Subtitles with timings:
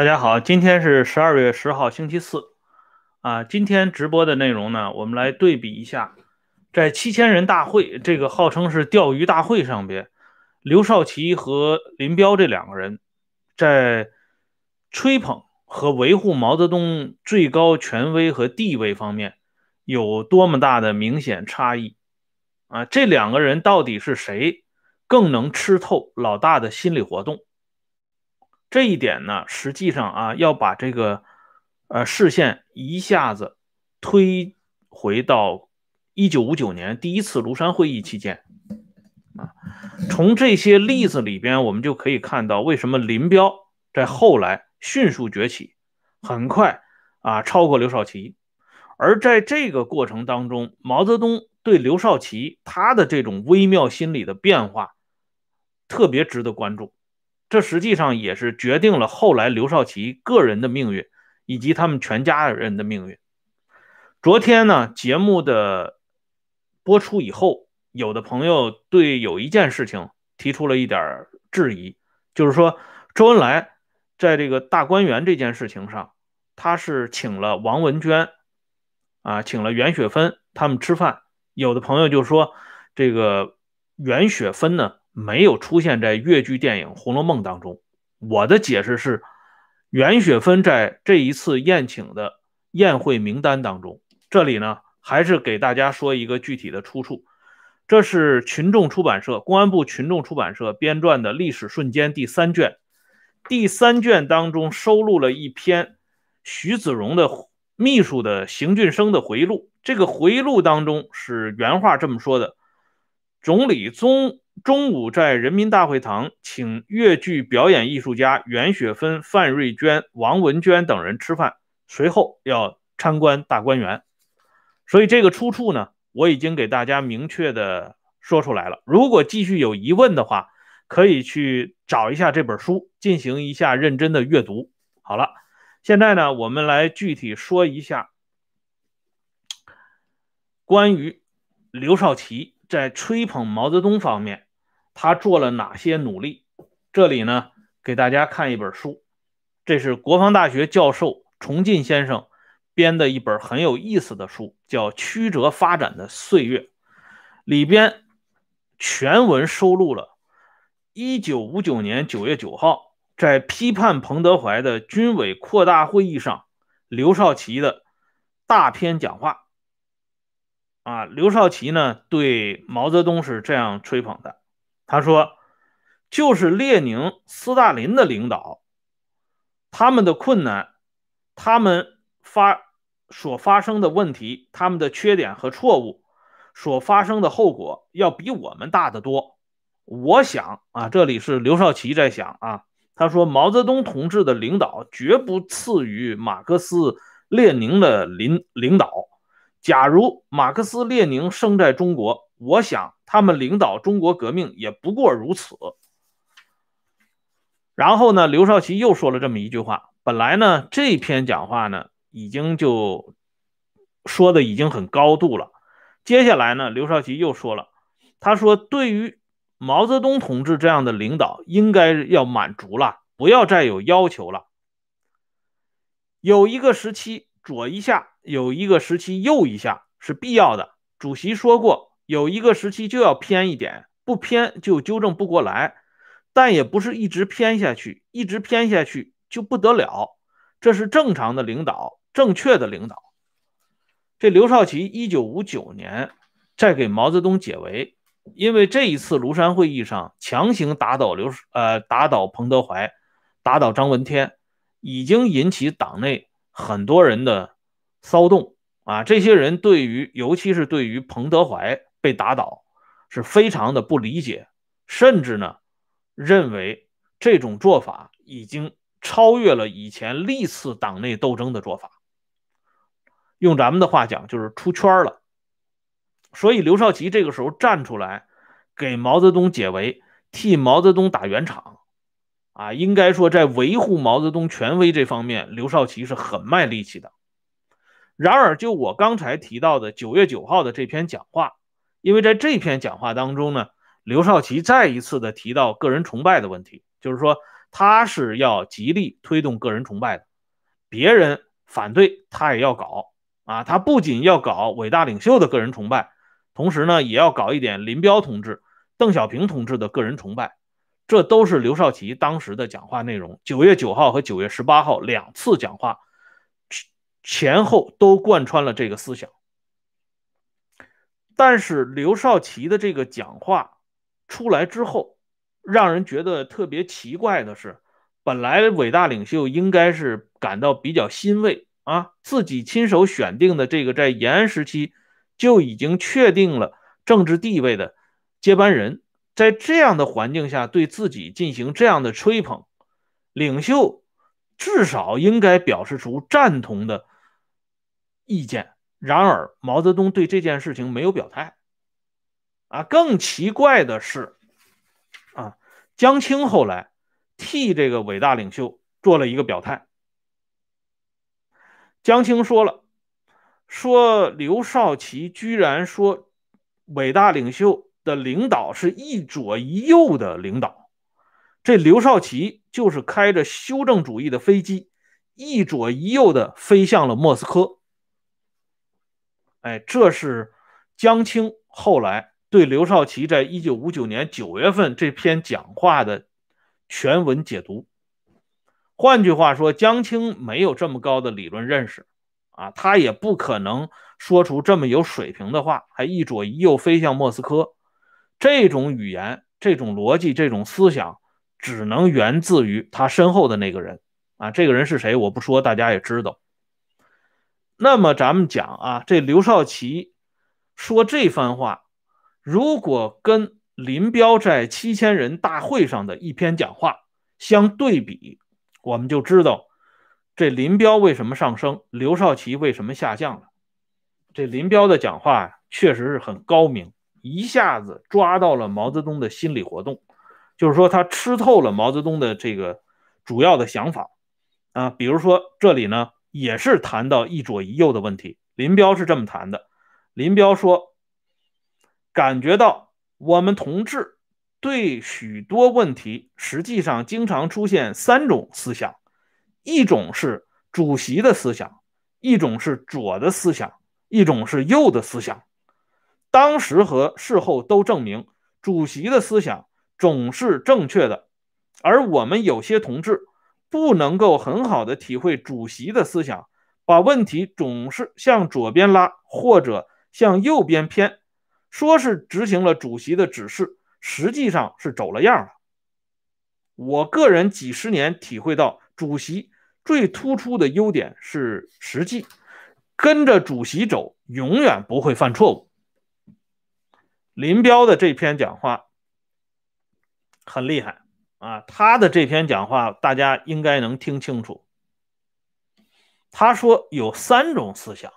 [0.00, 2.42] 大家好，今天是十二月十号，星期四，
[3.20, 6.14] 啊，今天直播的内容呢，我们来对比一下，
[6.72, 10.08] 在七千人大会这个号称是钓鱼大会上边，
[10.62, 12.98] 刘少奇和林彪这两个人
[13.58, 14.08] 在
[14.90, 19.34] 吹捧和维护毛泽东最高权威和地位方面
[19.84, 21.94] 有多么大的明显差异，
[22.68, 24.64] 啊，这两个人到底是谁
[25.06, 27.40] 更能吃透老大的心理活动？
[28.70, 31.24] 这一点呢，实际上啊，要把这个
[31.88, 33.56] 呃视线一下子
[34.00, 34.54] 推
[34.88, 35.68] 回到
[36.14, 38.44] 一九五九年第一次庐山会议期间
[39.36, 39.50] 啊，
[40.08, 43.52] 从这些例子里边，我们就可以看到为什么林彪
[43.92, 45.74] 在后来迅速崛起，
[46.22, 46.80] 很快
[47.18, 48.36] 啊超过刘少奇，
[48.96, 54.94] 而在这个过程当中，毛泽东对刘少奇他的这种微妙心理的变化，
[55.88, 56.92] 特别值得关注。
[57.50, 61.04] 这实际上也是决定了后来刘少奇个人的命运，
[61.46, 63.18] 以及他们全家人的命运。
[64.22, 65.98] 昨天呢，节目的
[66.84, 71.96] 播出以后，有的朋友对有一件事情提出了一点质疑，
[72.36, 72.78] 就是说
[73.14, 73.72] 周恩来
[74.16, 76.12] 在这个大观园这件事情上，
[76.54, 78.28] 他是请了王文娟
[79.22, 81.22] 啊，请了袁雪芬他们吃饭。
[81.54, 82.54] 有的朋友就说，
[82.94, 83.56] 这个
[83.96, 84.99] 袁雪芬呢？
[85.12, 87.80] 没有出现在越剧电影《红楼梦》当中。
[88.18, 89.22] 我的解释是，
[89.90, 94.00] 袁雪芬在这一次宴请的宴会名单当中。
[94.28, 97.24] 这里呢，还是给大家说一个具体的出处。
[97.88, 102.76] 这是群众出版社、公安部群众出版社编撰的《历史瞬间》第三卷。
[103.48, 105.96] 第三卷当中收录了一篇
[106.44, 107.28] 徐子荣的
[107.74, 109.70] 秘书的邢俊生的回忆录。
[109.82, 112.54] 这个回忆录当中是原话这么说的：
[113.40, 114.38] 总理宗。
[114.62, 124.02] 中午在人民大会堂请越剧表演艺术家袁雪芬、范瑞娟、王文娟等人吃饭，随后要参观大观园。
[124.86, 128.82] 所以这个出处呢，我已经给大家明确的说出来了。
[128.84, 130.50] 如果继续有疑问的话，
[130.88, 134.70] 可以去找一下这本书，进行一下认真的阅读。
[135.00, 135.30] 好了，
[135.82, 138.10] 现在呢，我们来具体说一下
[140.66, 141.22] 关于
[141.70, 144.48] 刘少奇在吹捧毛泽东方面。
[145.02, 146.44] 他做了哪些努力？
[146.92, 147.52] 这里呢，
[147.82, 149.02] 给大家看一本书，
[149.64, 152.26] 这是国防大学教授崇进先生
[152.74, 156.58] 编的一本很有意思的书，叫《曲折发展的岁月》，
[157.44, 158.04] 里边
[158.78, 160.18] 全文收录了
[160.92, 166.44] 1959年9月9号在批判彭德怀的军委扩大会议上，
[166.88, 167.84] 刘少奇的
[168.46, 169.44] 大篇讲话。
[170.82, 174.39] 啊，刘少奇呢，对毛泽东是这样吹捧的。
[174.90, 175.34] 他说
[176.10, 178.60] ：“就是列宁、斯大林的领导，
[179.70, 180.70] 他们的困难，
[181.36, 181.86] 他们
[182.22, 182.60] 发
[183.08, 186.02] 所发生的问题，他们的缺点和错误，
[186.56, 189.38] 所发生的后果，要比我们大得多。
[189.84, 192.62] 我想啊，这里是刘少奇在想啊。
[192.96, 196.96] 他说，毛泽东同志的领导绝不次于马克思、
[197.28, 198.92] 列宁的领领导。
[199.60, 205.56] 假如马克思、列宁生在中国，我想。”他们领导中国革命也不过如此。
[207.74, 209.90] 然后呢，刘少奇又说了这么一句话。
[210.04, 213.16] 本来呢，这篇讲话呢，已经就
[214.04, 215.50] 说的已经很高度了。
[216.04, 217.70] 接下来呢，刘少奇又说了，
[218.20, 219.18] 他说：“对于
[219.58, 224.46] 毛泽东同志这样的领导，应该要满足了，不要再有要求了。
[226.20, 230.76] 有一个时期左一下，有一个时期右一下是必要的。
[230.96, 235.76] 主席说过。”有一个时期就要偏一点，不偏就纠正不过来，
[236.32, 240.18] 但也不是一直偏下去，一直偏下去就不得了。
[240.60, 242.96] 这是正常的领导，正确的领导。
[244.18, 246.10] 这刘少奇一九五九年
[246.56, 247.96] 在给毛泽东解围，
[248.34, 252.90] 因为这一次庐山会议上强行打倒刘呃打倒彭德怀，
[253.44, 254.32] 打倒张闻天，
[254.80, 257.54] 已经引起党内很多人的
[258.02, 259.04] 骚动啊。
[259.04, 261.80] 这些人对于，尤其是对于彭德怀。
[262.00, 262.64] 被打倒
[263.08, 264.48] 是非常的不理解，
[264.86, 265.56] 甚至呢
[266.14, 266.88] 认为
[267.18, 271.90] 这种做法已经超越了以前历次党内斗争的做法。
[273.38, 275.22] 用咱们的话讲，就是出圈了。
[276.32, 278.26] 所以刘少奇这个时候站出来
[278.76, 281.80] 给毛泽东解围，替毛泽东打圆场，
[282.52, 287.12] 啊，应该说在维护毛泽东权威这方面，刘少奇是很卖力气的。
[288.16, 291.54] 然而，就我刚才提到的九月九号的这篇讲话。
[292.00, 293.68] 因为在这篇讲话当中呢，
[294.02, 297.36] 刘少奇再一次的提到个人崇拜的问题，就是说
[297.70, 300.24] 他是要极力推动个人崇拜的，
[300.88, 303.12] 别人反对他也要搞
[303.44, 303.64] 啊。
[303.64, 306.10] 他不仅要搞伟大领袖的个人崇拜，
[306.54, 308.62] 同时呢，也要搞一点林彪同志、
[308.96, 310.56] 邓小平同志的个人崇拜。
[311.06, 313.40] 这都是刘少奇当时的讲话内容。
[313.44, 315.98] 九月九号和九月十八号两次讲话
[317.24, 319.28] 前后都贯穿了这个思想。
[321.40, 323.78] 但是刘少奇的这个讲话
[324.28, 325.16] 出来之后，
[325.62, 327.78] 让人觉得特别奇怪的是，
[328.22, 334.92] 本来伟大领袖应该是感到比较欣慰啊，自己亲手选定的这个在延安时期
[335.38, 336.74] 就已经确定了
[337.06, 337.94] 政治地位的
[338.42, 339.00] 接班人。
[339.34, 342.66] 在这样的环境下，对自己进行这样的吹捧，
[343.32, 344.04] 领袖
[344.58, 347.06] 至少应该表示出赞同的
[348.26, 348.74] 意见。
[349.00, 351.56] 然而，毛泽东对这件事情没有表态。
[352.68, 354.36] 啊，更奇怪的是，
[355.34, 355.56] 啊，
[355.96, 356.90] 江青后来
[357.36, 359.88] 替这个伟大领袖做了一个表态。
[362.04, 362.84] 江青说了，
[363.66, 366.30] 说刘少奇居然说
[366.84, 367.90] 伟大领袖。
[368.02, 370.88] 的领导是一左一右的领导，
[371.62, 374.88] 这刘少奇就是开着修正主义的飞机，
[375.34, 377.79] 一左一右的飞向了莫斯科。
[379.62, 380.52] 哎，这是
[380.96, 386.26] 江青后来对刘少奇在一九五九年九月份这篇讲话的
[386.88, 387.86] 全文解读。
[388.96, 392.06] 换句话说，江青没有这么高的理论认识
[392.50, 397.74] 啊，他也不可能说出这么有水平的话，还一左一右飞向莫斯科。
[398.38, 401.18] 这种语言、这种逻辑、这种思想，
[401.58, 404.00] 只能源自于他身后的那个人
[404.38, 404.50] 啊！
[404.50, 405.14] 这个人是谁？
[405.16, 406.38] 我不说，大家也知道。
[407.82, 410.12] 那么咱们讲啊，这刘少奇
[410.76, 411.84] 说这番话，
[412.42, 416.96] 如果跟林彪在七千人大会上的一篇讲话
[417.38, 418.38] 相对比，
[418.82, 419.64] 我们就知道
[420.36, 423.48] 这林彪为什么上升，刘少奇为什么下降了。
[424.34, 426.92] 这林彪的讲话，确实是很高明。
[427.22, 430.02] 一下子抓到了毛泽东的心理活动，
[430.58, 432.82] 就是说他吃透了毛泽东的这个
[433.24, 434.10] 主要的想法
[434.72, 434.90] 啊。
[434.90, 438.38] 比如说这里呢，也是谈到一左一右的问题。
[438.54, 439.68] 林彪是这么谈的：
[440.14, 440.94] 林彪说，
[442.12, 444.18] 感觉到我们同志
[444.60, 448.96] 对许多问题，实际上经常出现三种思想，
[449.62, 451.80] 一种是主席的思想，
[452.20, 453.72] 一种是左的思想，
[454.08, 455.42] 一种是右的思想。
[456.30, 458.26] 当时和事后都证明，
[458.60, 459.66] 主席的思想
[459.98, 461.28] 总是正确的，
[461.82, 463.22] 而我们有些同志
[463.70, 466.48] 不能够很好的体会主席的思想，
[466.84, 471.20] 把问题总是向左边拉或者向右边偏，
[471.70, 475.52] 说是执行了主席的指示，实际上是走了样了。
[476.74, 479.50] 我个人几十年体会到，主席
[479.84, 482.26] 最突出的优点是实际，
[482.96, 485.70] 跟着主席走，永远不会犯错误。
[487.34, 488.86] 林彪的这篇讲话
[490.44, 491.02] 很厉害
[491.40, 491.62] 啊！
[491.66, 494.64] 他的这篇讲话大家应该能听清楚。
[496.30, 498.12] 他说有三种思想：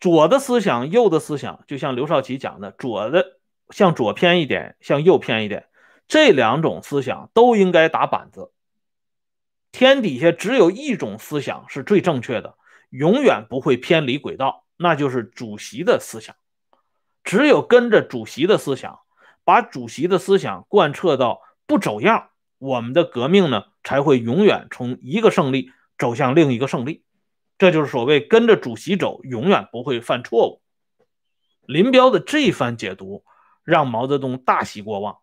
[0.00, 5.68] 左的思想、右的思想，就像刘少奇讲的，左的向左偏一点，向右偏一点，
[6.08, 8.50] 这两种思想都应该打板子。
[9.70, 12.56] 天底下只有一种思想是最正确的，
[12.88, 16.34] 永远不会偏离轨道，那就是主席的思想。
[17.22, 19.00] 只有跟着主席的思想，
[19.44, 27.04] 把主席的思想贯彻到不走样，我们的革命呢才会永远从一个胜利走向另一个胜利。
[27.58, 30.62] 这就是所谓跟着主席走，永远不会犯错误。
[31.66, 33.24] 林彪的这番解读
[33.62, 35.18] 让毛泽东大喜过望。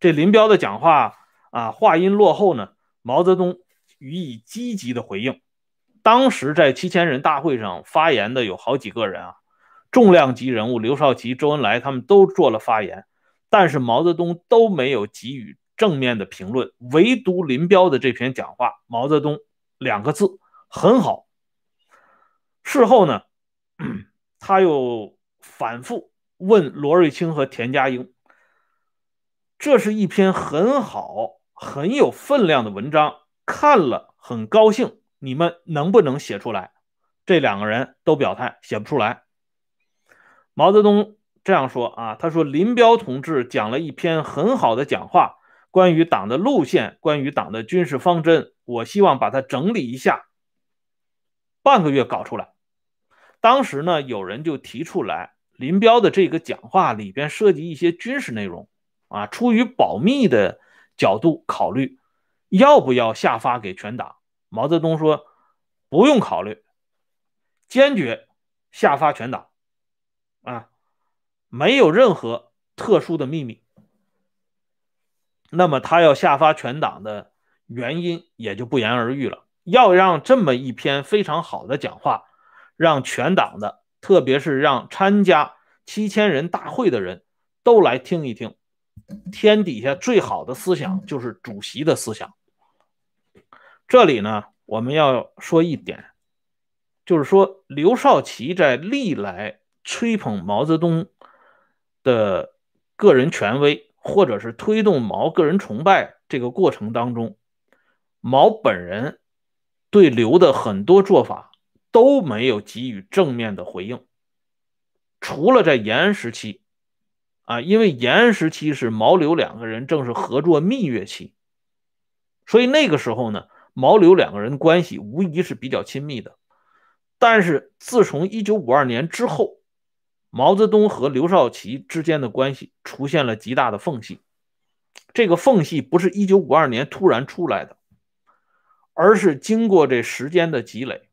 [0.00, 1.14] 这林彪的讲话
[1.50, 2.70] 啊，话音落后呢，
[3.02, 3.58] 毛泽东
[3.98, 5.40] 予以积极的回应。
[6.02, 9.34] 当时在七千人大会上发言的有好几个人啊。
[9.92, 13.04] 重量级人物刘少奇、周恩来他们都做了发言，
[13.52, 19.40] 但是毛泽东都没有给予正面的评论，唯独林彪的这篇讲话，毛泽东
[19.76, 21.26] 两个字很好。
[22.62, 23.24] 事后呢，
[24.40, 28.14] 他又反复问罗瑞卿和田家英
[29.60, 36.72] ：“这是一篇很好、很有分量的文章，看了很高兴，你们能不能写出来？”
[37.26, 39.24] 这两个人都表态写不出来。
[40.54, 45.36] 毛泽东这样说啊，他说林彪同志讲了一篇很好的讲话，
[45.70, 50.26] 关于党的路线，关于党的军事方针，我希望把它整理一下，
[51.62, 52.52] 半个月搞出来。
[53.40, 58.68] 当时呢，有人就提出来，林彪的这个讲话里边涉及一些军事内容
[59.08, 60.60] 啊，出于保密的
[60.96, 61.98] 角度考虑，
[62.48, 64.16] 要不要下发给全党？
[64.48, 65.26] 毛泽东说
[65.88, 66.62] 不用考虑，
[67.66, 68.28] 坚决
[68.70, 69.48] 下发全党，
[70.42, 70.68] 啊，
[71.54, 73.62] 没有任何特殊的秘密。
[75.50, 77.32] 那么他要下发全党的
[77.66, 79.44] 原因也就不言而喻了。
[79.64, 82.24] 要让这么一篇非常好的讲话，
[82.74, 87.22] 让全党的，特别是让参加七千人大会的人
[87.62, 88.54] 都来听一听。
[89.30, 92.32] 天底下最好的思想就是主席的思想。
[93.86, 96.06] 这里呢，我们要说一点，
[97.04, 101.08] 就是说刘少奇在历来吹捧毛泽东
[102.02, 102.54] 的
[102.96, 107.36] 个人权威，或者是推动毛个人崇拜这个过程当中，
[108.20, 109.20] 毛本人
[109.90, 111.50] 对刘的很多做法
[111.90, 114.04] 都没有给予正面的回应，
[115.20, 116.60] 除了在延安时期。
[117.44, 121.34] 啊，因为延安时期是毛刘两个人正是合作蜜月期，
[122.46, 126.36] 所以那个时候呢，毛刘两个人关系无疑是比较亲密的。
[127.18, 129.56] 但是自从一九五二年之后，
[130.34, 134.18] 毛泽东和刘少奇之间的关系出现了极大的缝隙。
[135.12, 137.76] 这个缝隙不是一九五二年突然出来的，
[138.94, 141.10] 而是经过这时间的积累。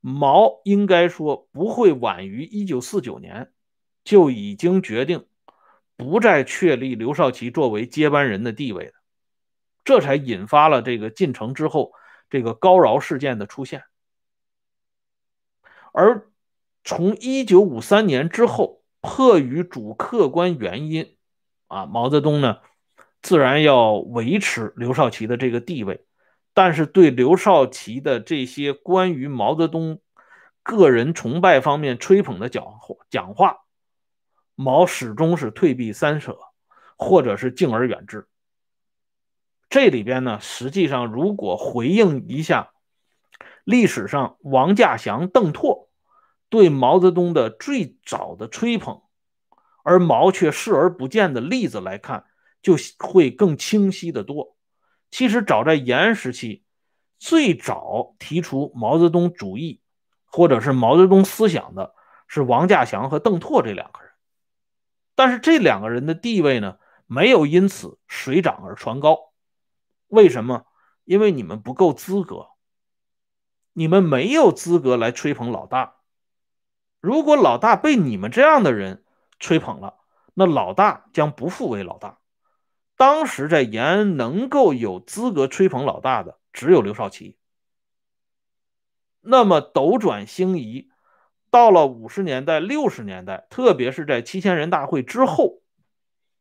[0.00, 3.50] 毛应该说不会晚于一九四九年
[4.04, 5.26] 就已经决定。
[5.96, 8.92] 不再确立刘少奇作为接班人的地位的，
[9.82, 11.92] 这才引发了这个进城之后
[12.28, 13.84] 这个高饶事件的出现。
[15.92, 16.28] 而
[16.86, 21.16] 从一九五三年之后，迫于主客观原因，
[21.66, 22.58] 啊，毛泽东呢
[23.20, 26.06] 自然要维持刘少奇的这个地位，
[26.54, 30.00] 但是对刘少奇的这些关于毛泽东
[30.62, 32.64] 个人崇拜方面吹捧的讲
[33.10, 33.64] 讲话。
[34.54, 36.38] 毛始终是退避三舍，
[36.96, 38.28] 或者是敬而远之。
[39.68, 42.70] 这里边呢，实际上如果回应一下
[43.64, 45.85] 历史上王稼祥、邓拓
[46.48, 49.02] 对毛泽东的最早的吹捧，
[49.82, 52.24] 而毛却视而不见的例子来看，
[52.62, 54.56] 就会更清晰的多。
[55.10, 56.64] 其实早在延安时期，
[57.18, 59.80] 最早提出毛泽东主义
[60.24, 61.94] 或者是毛泽东思想的
[62.28, 64.10] 是王稼祥和邓拓这两个人。
[65.14, 69.32] 但是这两个人的地位呢，没有因此水涨而船高。
[70.08, 70.66] 为什么？
[71.04, 72.48] 因为你们不够资格，
[73.72, 75.95] 你们没有资格来吹捧老大。
[77.00, 79.04] 如果老大被你们这样的人
[79.38, 79.94] 吹捧了，
[80.34, 82.18] 那老大将不复为老大。
[82.96, 87.36] 当时在延安能够有资格吹捧老大的，只有刘少奇。
[89.20, 90.88] 那么斗转星移。
[91.48, 95.62] 到了五十年代、六十年代，特别是在七千人大会之后，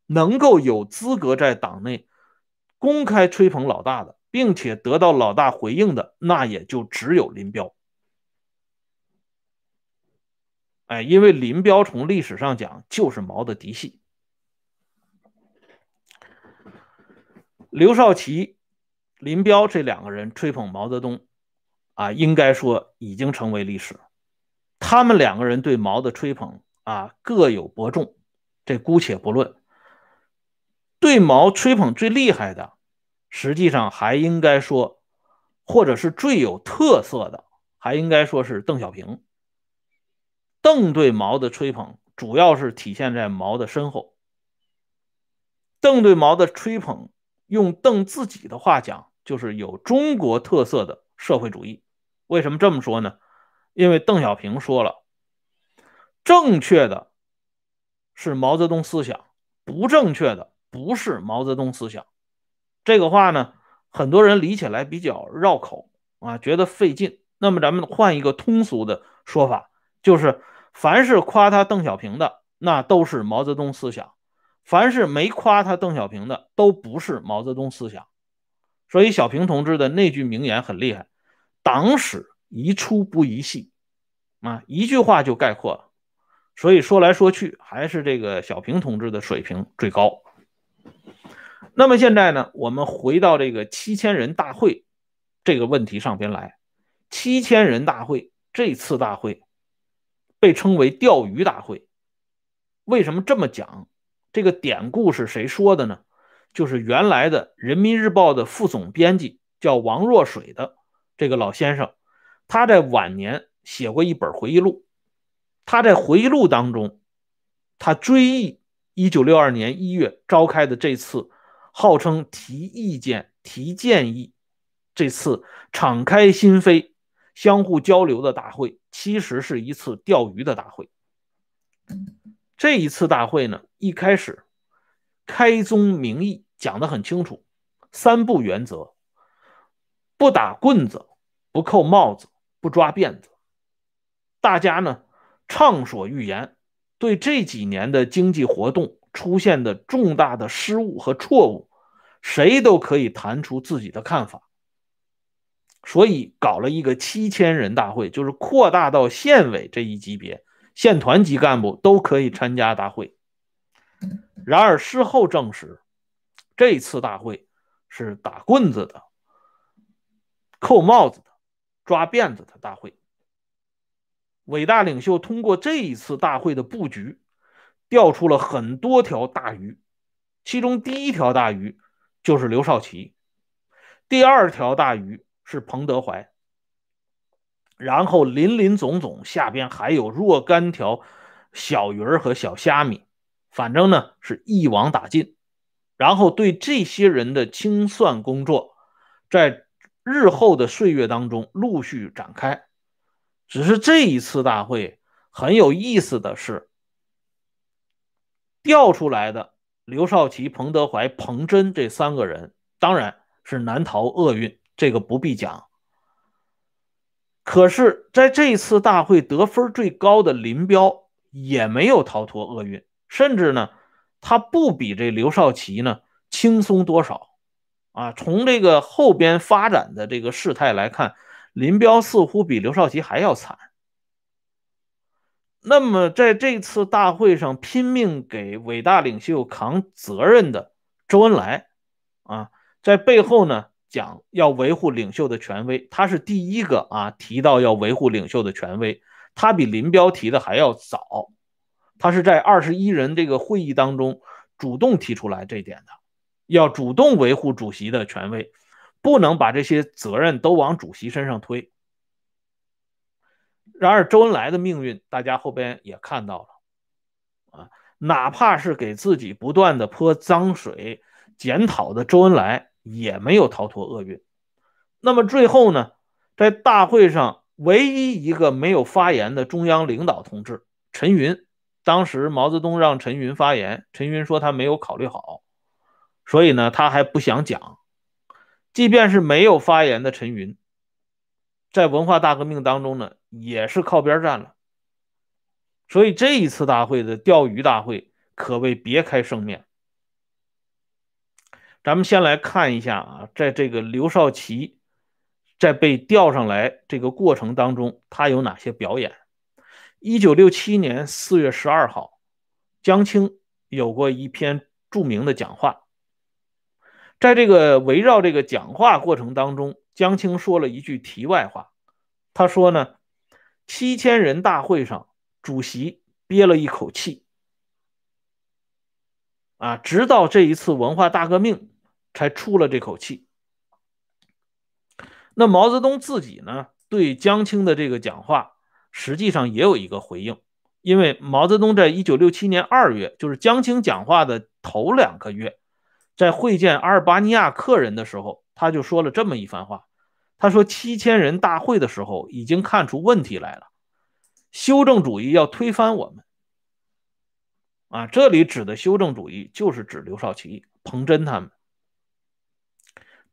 [0.07, 2.07] 能够有资格在党内
[2.79, 7.75] 公开吹捧老大的，并且得到老大回应的，那也就只有林彪。
[10.88, 14.00] 哎，因为林彪从历史上讲就是毛的嫡系，
[17.70, 18.58] 刘少奇、
[19.18, 21.25] 林彪这两个人吹捧毛泽东，
[21.96, 24.00] 啊，应该说已经成为历史。
[24.77, 28.15] 他们两个人对毛的吹捧啊，各有伯仲，
[28.65, 29.56] 这姑且不论。
[31.00, 32.74] 对毛吹捧最厉害的，
[33.30, 35.01] 实际上还应该说，
[35.65, 37.46] 或者是最有特色的，
[37.80, 39.24] 还应该说是邓小平。
[40.65, 44.15] 邓对毛的吹捧，主要是体现在毛的身后。
[45.79, 47.10] 邓对毛的吹捧，
[47.45, 51.84] 用邓自己的话讲，就是有中国特色的社会主义。
[52.25, 53.19] 为什么这么说呢？
[53.74, 55.03] 因为邓小平说了，
[56.24, 57.12] 正确的
[58.15, 59.24] 是毛泽东思想，
[59.65, 62.07] 不正确的不是毛泽东思想。
[62.84, 63.53] 这个话呢，
[63.91, 67.19] 很多人理起来比较绕口啊，觉得费劲。
[67.38, 69.69] 那么咱们换一个通俗的说法，
[70.01, 70.41] 就是
[70.75, 74.10] 凡是夸他邓小平的，那都是毛泽东思想；
[74.63, 78.05] 凡是没夸他邓小平的，都不是毛泽东思想。
[78.89, 81.08] 所以小平同志的那句名言很厉害：
[81.63, 82.27] 党史。
[82.48, 83.72] 一出不宜细，
[84.39, 85.89] 啊，一句话就概括了。
[86.55, 90.22] 所以说来说去，还是这个小平同志的水平最高。
[91.74, 94.86] 那么现在呢，我们回到这个七千人大会
[95.44, 96.55] 这个问题上边来。
[97.10, 99.41] 七千人大会这次大会
[100.39, 101.88] 被称为钓鱼大会，
[102.84, 103.88] 为什么这么讲？
[104.32, 106.00] 这个典故是谁说的呢？
[106.54, 110.75] 就是原来的人民日报的副总编辑叫王若水的
[111.18, 111.94] 这个老先生。
[112.48, 114.86] 他在晚年写过一本回忆录，
[115.65, 117.00] 他在回忆录当中，
[117.80, 118.60] 他追忆
[118.96, 121.30] 1962年1月召开的这次
[121.72, 124.32] 号称提意见、提建议，
[124.94, 126.92] 这次敞开心扉、
[127.36, 130.89] 相互交流的大会，其实是一次钓鱼的大会。
[132.58, 134.44] 这一次大会呢，一开始
[135.27, 137.44] 开宗明义讲得很清楚，
[137.92, 138.96] 三不原则：
[140.18, 141.06] 不打棍子，
[141.51, 142.27] 不扣帽子，
[142.62, 143.30] 不抓辫子。
[144.39, 145.04] 大家呢
[145.48, 146.56] 畅所欲言，
[146.98, 151.70] 对这几年的经济活动出现的重大的失误和错误，
[152.22, 154.42] 谁都可以谈出自己的看法。
[155.86, 160.44] 所以搞了一个七千人大会，就是扩大到县委这一级别。
[160.74, 163.15] 县团级干部都可以参加大会，
[164.46, 165.80] 然而事后证实，
[166.58, 167.48] 这次大会
[167.88, 169.04] 是打棍子的、
[170.60, 171.27] 扣帽子的、
[171.86, 173.00] 抓辫子的大会。
[174.44, 177.22] 伟大领袖通过这一次大会的布局，
[177.88, 179.80] 钓出了很多条大鱼，
[180.44, 181.80] 其中第一条大鱼
[182.22, 183.15] 就是刘少奇，
[184.10, 186.29] 第二条大鱼是彭德怀。
[187.77, 191.01] 然后林林总总，下边还有若干条
[191.53, 193.05] 小鱼儿和小虾米，
[193.51, 195.35] 反正呢是一网打尽。
[195.97, 198.75] 然后对这些人的清算工作，
[199.29, 199.65] 在
[200.03, 202.65] 日后的岁月当中陆续展开。
[203.47, 204.99] 只是这一次大会
[205.29, 206.69] 很有意思的是，
[208.63, 209.53] 调出来的
[209.85, 215.65] 刘少奇、彭德怀、彭真这三个人，当然是难逃厄运，这个不必讲。
[217.44, 223.70] 可是，在这次大会得分最高的林彪也没有逃脱厄运，甚至呢，
[224.20, 226.00] 他不比这刘少奇呢
[226.32, 227.29] 轻松多少
[227.91, 228.13] 啊！
[228.13, 231.13] 从这个后边发展的这个事态来看，
[231.53, 233.60] 林彪似乎比刘少奇还要惨。
[235.62, 240.73] 那么，在这次大会上拼命给伟大领袖扛责任的
[241.08, 241.67] 周恩来
[242.23, 242.49] 啊，
[242.82, 243.67] 在背后呢？
[243.95, 249.01] 讲要维护领袖的权威，他是第一个啊提到要维护领袖的权威，
[249.36, 251.31] 他比林彪提的还要早，
[251.97, 254.19] 他是在二十一人这个会议当中
[254.58, 255.93] 主动提出来这点的，
[256.45, 258.51] 要主动维护主席的权威，
[259.01, 261.71] 不能把这些责任都往主席身上推。
[263.79, 271.01] 然而周恩来的命运，大家后边也看到了啊，哪怕是给自己不断的泼脏水、
[271.38, 272.71] 检讨的周恩来。
[272.86, 274.21] 也没有逃脱厄运。
[275.02, 275.91] 那么最后呢，
[276.38, 281.45] 在大会上唯一一个没有发言的中央领导同志陈云，
[281.84, 285.41] 当时毛泽东让陈云发言，陈云说他没有考虑好，
[286.26, 287.80] 所以呢他还不想讲。
[288.74, 290.58] 即便是没有发言的陈云，
[291.71, 294.54] 在文化大革命当中呢，也是靠边站了。
[295.88, 299.64] 所以这一次大会的钓鱼大会可谓别开生面。
[301.86, 304.80] 咱们先来看一下啊，在这个刘少奇
[305.60, 309.15] 在被调上来这个过程当中，他有哪些表演？
[310.00, 312.19] 一九六七年四月十二号，
[312.82, 313.38] 江青
[313.69, 315.84] 有过一篇著名的讲话。
[317.19, 321.69] 在这个围绕这个讲话过程当中，江青说了一句题外话，
[322.34, 322.95] 他说呢，
[323.67, 325.08] 七千人大会上，
[325.43, 327.26] 主席憋了一口气
[329.58, 331.69] 啊，直到这一次文化大革命。
[332.15, 333.28] 才出了这口气。
[335.36, 338.54] 那毛泽东自己呢，对江青的这个讲话，
[338.91, 340.39] 实际上也有一个回应。
[340.82, 345.58] 因为毛泽东在一九六七年二月，就是江青讲话的头两个月，
[346.15, 349.86] 在会见阿尔巴尼亚客人的时候，他就说了这么一番话。
[350.38, 353.67] 他说：“七千人大会的时候，已经看出问题来了，
[354.51, 356.23] 修正主义要推翻我们。”
[357.89, 361.49] 啊，这里指的修正主义，就是指刘少奇、彭真他们。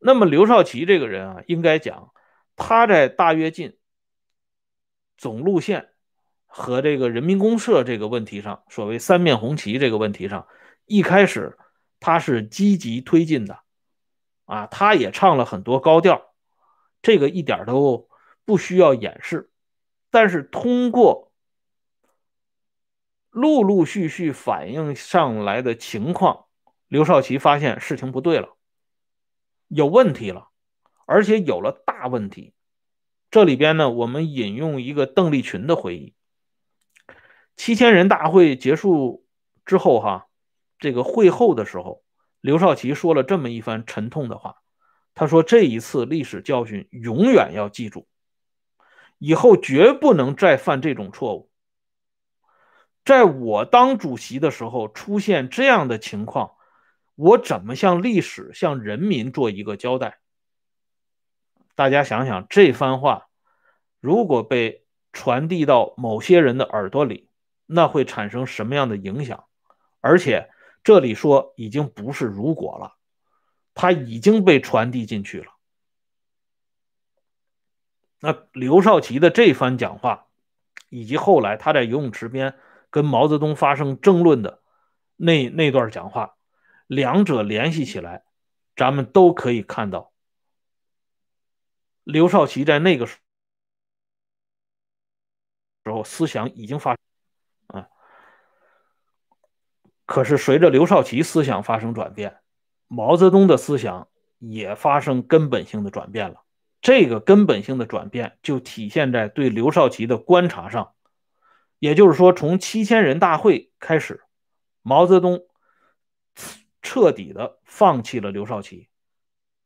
[0.03, 2.13] 那么刘少奇这个人啊，应该讲
[2.55, 3.77] 他在大跃进
[5.17, 5.89] 总路线
[6.45, 10.45] 和这个人民公社这个问题上，所谓三面红旗这个问题上，
[10.85, 11.57] 一开始
[11.99, 13.59] 他是积极推进的，
[14.45, 16.33] 啊，他也唱了很多高调，
[17.01, 18.09] 这个一点都
[18.43, 19.49] 不需要掩饰。
[20.11, 21.31] 但是通过
[23.29, 26.45] 陆陆续续反映上来的情况，
[26.87, 28.57] 刘少奇发现事情不对了。
[29.73, 30.49] 有问题了，
[31.07, 32.53] 而且有了大问题。
[33.31, 36.13] 这里边呢，我们引用一个邓丽群的回忆：
[37.55, 39.25] 七千人大会结束
[39.65, 40.27] 之后，哈，
[40.77, 42.03] 这个会后的时候，
[42.39, 44.57] 刘少奇说了这么一番沉痛的话。
[45.15, 48.07] 他说：“这一次历史教训永远要记住，
[49.17, 51.49] 以后绝不能再犯这种错误。
[53.03, 56.51] 在我当主席的时候出现这样的情况。”
[57.15, 60.19] 我怎么向历史、向人民做一个交代？
[61.75, 63.27] 大家想想，这番话
[63.99, 67.29] 如果被传递到某些人的耳朵里，
[67.65, 69.45] 那会产生什么样的影响？
[70.01, 70.49] 而且
[70.83, 72.95] 这里说已经不是如果了，
[73.73, 75.53] 它已经被传递进去了。
[78.19, 80.27] 那刘少奇的这番讲话，
[80.89, 82.55] 以及后来他在游泳池边
[82.89, 84.61] 跟毛泽东发生争论的
[85.15, 86.35] 那那段讲话，
[86.87, 88.23] 两者联系起来，
[88.75, 90.11] 咱们都可以看到，
[92.03, 93.17] 刘少奇在那个时
[95.85, 96.97] 候思想已经发，
[97.67, 97.87] 啊，
[100.05, 102.39] 可是随着刘少奇思想发生转变，
[102.87, 104.07] 毛泽东的思想
[104.39, 106.43] 也发生根本性的转变了。
[106.81, 110.93] 这个根本性的转变就体现在对刘少奇的观察上，
[111.79, 114.21] 也就是说，从七千人大会开始，
[114.81, 115.45] 毛泽东
[116.83, 118.89] 彻底的放弃了刘少奇。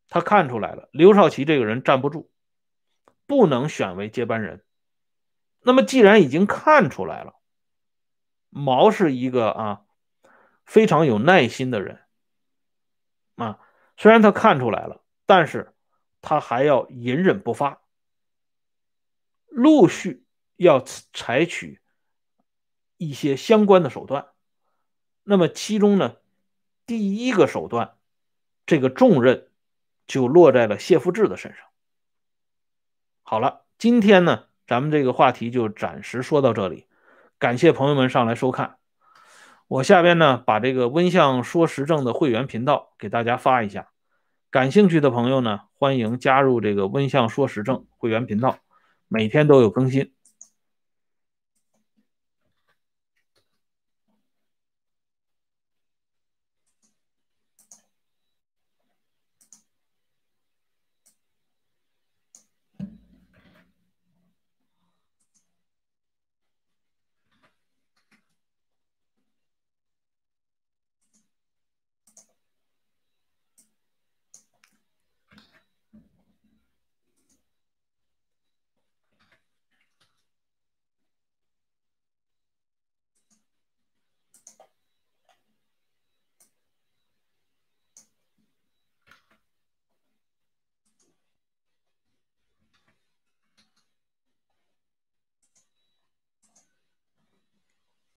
[0.08, 2.32] 他看出来了，刘少奇这个人站不住，
[3.25, 4.63] 不能选为接班人。
[5.60, 7.34] 那么，既然已经看出来了，
[8.49, 9.82] 毛是一个啊
[10.65, 11.99] 非常有耐心的人
[13.36, 13.60] 啊，
[13.97, 15.73] 虽然他看出来了，但是。
[16.19, 17.84] 他还要隐忍不发，
[19.45, 20.25] 陆续
[20.58, 21.80] 要采取
[22.97, 24.27] 一些相关的手段。
[25.23, 26.17] 那么其中呢，
[26.88, 27.95] 第一个手段，
[28.65, 29.50] 这个重任
[30.08, 31.60] 就落在了谢富治的身上。
[33.23, 36.86] 好了，今天呢，咱们这个话题就暂时说到这里。
[37.38, 38.78] 感谢朋友们上来收看。
[39.67, 43.89] 我下边呢，把这个温相说时政的会员频道给大家发一下。
[44.50, 48.60] 感兴趣的朋友呢，欢迎加入这个温相说时政会员频道，
[49.10, 50.13] 每天都有更新。